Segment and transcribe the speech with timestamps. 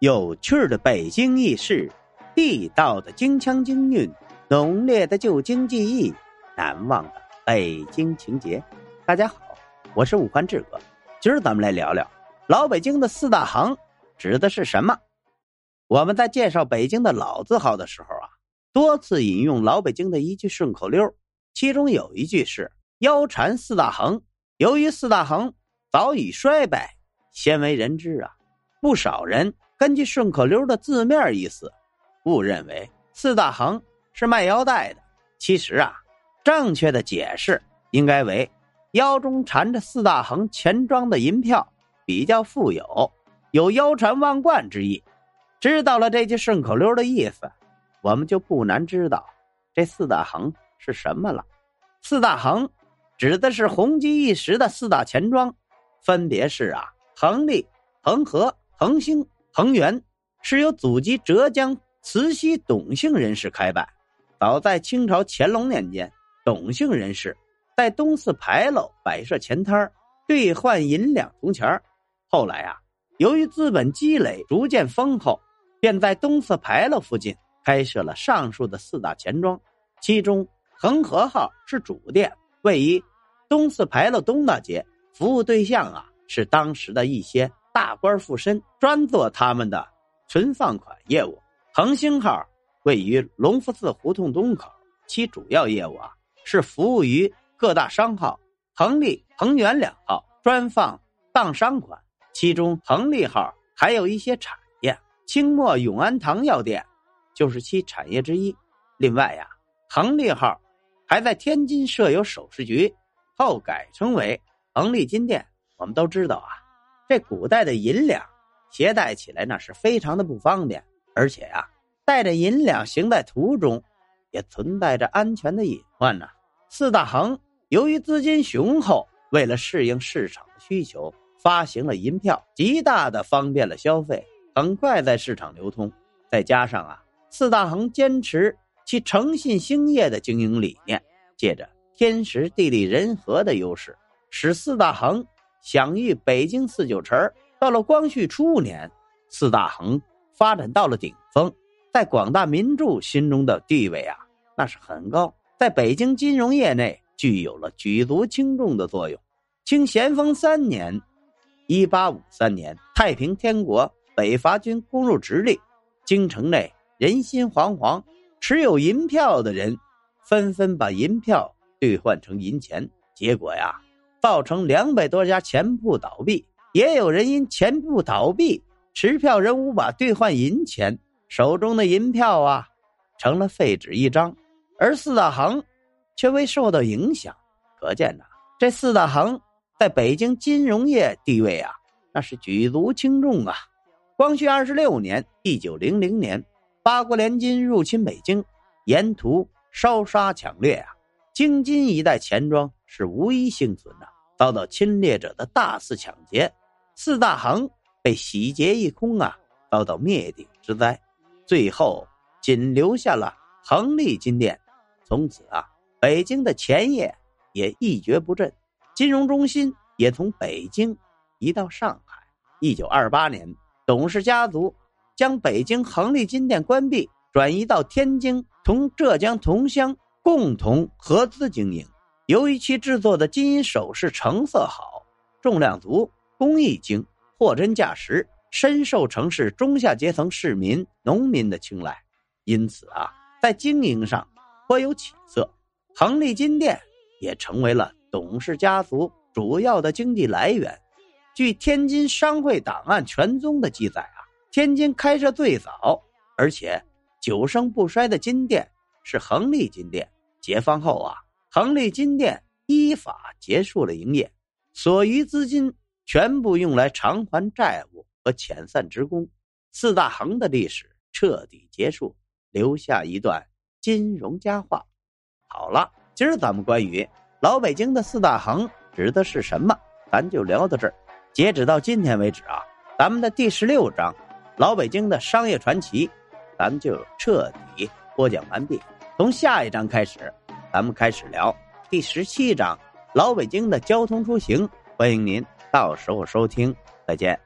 [0.00, 1.90] 有趣的北京轶事，
[2.34, 4.12] 地道的京腔京韵，
[4.46, 6.12] 浓烈的旧京记忆，
[6.54, 7.12] 难忘的
[7.46, 8.62] 北京情节。
[9.06, 9.36] 大家好，
[9.94, 10.78] 我是武汉志哥，
[11.18, 12.06] 今儿咱们来聊聊
[12.46, 13.74] 老北京的四大行
[14.18, 14.98] 指的是什么。
[15.86, 18.28] 我们在介绍北京的老字号的时候啊，
[18.74, 21.10] 多次引用老北京的一句顺口溜，
[21.54, 22.70] 其中有一句是
[23.00, 24.20] “腰缠四大行”。
[24.58, 25.54] 由于四大行
[25.90, 26.98] 早已衰败，
[27.32, 28.32] 鲜为人知啊，
[28.82, 29.54] 不少人。
[29.78, 31.70] 根据顺口溜的字面意思，
[32.24, 33.80] 误认为四大行
[34.12, 35.02] 是卖腰带的。
[35.38, 35.92] 其实啊，
[36.42, 38.50] 正确的解释应该为
[38.92, 41.70] 腰中缠着四大行钱庄的银票，
[42.06, 43.12] 比较富有，
[43.50, 45.02] 有腰缠万贯之意。
[45.60, 47.50] 知道了这句顺口溜的意思，
[48.00, 49.26] 我们就不难知道
[49.74, 51.44] 这四大行是什么了。
[52.00, 52.66] 四大行
[53.18, 55.54] 指的是红极一时的四大钱庄，
[56.00, 57.66] 分别是啊恒利、
[58.00, 59.26] 恒和、恒兴。
[59.56, 60.02] 恒源
[60.42, 63.88] 是由祖籍浙江慈溪董姓人士开办。
[64.38, 66.12] 早在清朝乾隆年间，
[66.44, 67.34] 董姓人士
[67.74, 69.90] 在东四牌楼摆设钱摊儿
[70.28, 71.82] 兑换银两铜钱儿
[72.28, 72.76] 后来啊，
[73.16, 75.40] 由于资本积累逐渐丰厚，
[75.80, 79.58] 便在东四牌楼附近开设了上述的四大钱庄。
[80.02, 80.46] 其中
[80.78, 83.02] 恒河号是主店，位于
[83.48, 87.50] 东四牌楼东大街，服务对象啊是当时的一些。
[87.76, 89.86] 大官附身，专做他们的
[90.28, 91.38] 存放款业务。
[91.74, 92.42] 恒星号
[92.84, 94.72] 位于隆福寺胡同东口，
[95.06, 96.10] 其主要业务啊
[96.42, 98.40] 是服务于各大商号。
[98.74, 100.98] 恒利、恒源两号专放
[101.34, 104.98] 当商款，其中恒利号还有一些产业。
[105.26, 106.82] 清末永安堂药店
[107.34, 108.56] 就是其产业之一。
[108.96, 109.46] 另外呀，
[109.90, 110.58] 恒利号
[111.06, 112.90] 还在天津设有首饰局，
[113.36, 114.40] 后改称为
[114.72, 115.46] 恒利金店。
[115.76, 116.64] 我们都知道啊。
[117.08, 118.24] 这古代的银两
[118.70, 120.82] 携带起来那是非常的不方便，
[121.14, 121.64] 而且呀，
[122.04, 123.82] 带着银两行在途中，
[124.32, 126.26] 也存在着安全的隐患呢。
[126.68, 127.38] 四大行
[127.68, 135.90] 由于资金雄厚，为了适应市场的需求，发行了银票，极大的方便了消费，很快在市场流通。
[136.28, 141.00] 再加上啊，四大行坚持其诚信兴业的经营理念，
[141.36, 143.96] 借着天时地利人和的优势，
[144.28, 145.24] 使四大行。
[145.66, 147.18] 享誉北京四九城
[147.58, 148.88] 到了光绪初年，
[149.28, 150.00] 四大行
[150.32, 151.52] 发展到了顶峰，
[151.92, 154.16] 在广大民众心中的地位啊，
[154.56, 159.20] 那是很高，在北京金融业内具有了举足轻重的作用。
[159.64, 161.02] 清咸丰三年
[161.66, 165.58] （一八五三年），太平天国北伐军攻入直隶，
[166.04, 168.00] 京城内人心惶惶，
[168.38, 169.76] 持有银票的人
[170.22, 173.80] 纷纷把银票兑换成银钱，结果呀。
[174.20, 178.62] 造成两百多家钱铺倒闭，也有人因钱铺倒闭，
[178.94, 182.66] 持票人无法兑换银钱，手中的银票啊
[183.18, 184.34] 成了废纸一张，
[184.78, 185.62] 而四大行
[186.16, 187.34] 却未受到影响。
[187.78, 188.24] 可见呐，
[188.58, 189.40] 这四大行
[189.78, 191.70] 在北京金融业地位啊，
[192.12, 193.54] 那是举足轻重啊。
[194.16, 196.42] 光绪二十六年（一九零零年），
[196.82, 198.42] 八国联军入侵北京，
[198.86, 200.88] 沿途烧杀抢掠啊，
[201.34, 204.08] 京津一带钱庄是无一幸存的。
[204.38, 206.52] 遭到侵略者的大肆抢劫，
[206.94, 207.68] 四大行
[208.02, 209.34] 被洗劫一空啊！
[209.70, 211.00] 遭到灭顶之灾，
[211.46, 212.06] 最后
[212.42, 214.60] 仅留下了恒利金店。
[215.06, 215.64] 从此啊，
[215.98, 217.12] 北京的钱业
[217.54, 218.52] 也一蹶不振，
[218.94, 220.94] 金融中心也从北京
[221.38, 222.22] 移到上海。
[222.60, 223.48] 一九二八年，
[223.86, 224.74] 董氏家族
[225.16, 231.86] 将北京恒利金店关闭，转移到天津，同浙江同乡共同合资经营。
[232.26, 235.06] 由于其制作的金银首饰成色好、
[235.40, 237.06] 重量足、工艺精、
[237.38, 241.96] 货真价实，深受城市中下阶层市民、农民的青睐，
[242.42, 244.26] 因此啊，在经营上
[244.66, 245.48] 颇有起色。
[245.94, 246.80] 恒利金店
[247.20, 250.76] 也成为了董氏家族主要的经济来源。
[251.32, 254.18] 据《天津商会档案全宗》的记载啊，
[254.50, 256.02] 天津开设最早
[256.36, 256.82] 而且
[257.22, 258.68] 久盛不衰的金店
[259.04, 260.10] 是恒利金店。
[260.40, 261.22] 解放后啊。
[261.56, 264.30] 恒利金店依法结束了营业，
[264.74, 265.72] 所余资金
[266.04, 269.26] 全部用来偿还债务和遣散职工，
[269.72, 272.14] 四大行的历史彻底结束，
[272.50, 273.42] 留下一段
[273.80, 274.84] 金融佳话。
[275.48, 277.08] 好了，今儿咱们关于
[277.40, 279.74] 老北京的四大行指的是什么，
[280.12, 280.92] 咱就聊到这儿。
[281.32, 282.60] 截止到今天为止啊，
[282.98, 284.14] 咱们的第十六章
[284.58, 286.06] 老北京的商业传奇，
[286.58, 288.78] 咱们就彻底播讲完毕。
[289.16, 290.30] 从下一章开始。
[290.76, 291.56] 咱们开始聊
[291.88, 292.78] 第十七章
[293.14, 294.68] 老北京的交通出行，
[294.98, 295.42] 欢迎您
[295.72, 296.76] 到时候收听，
[297.06, 297.45] 再见。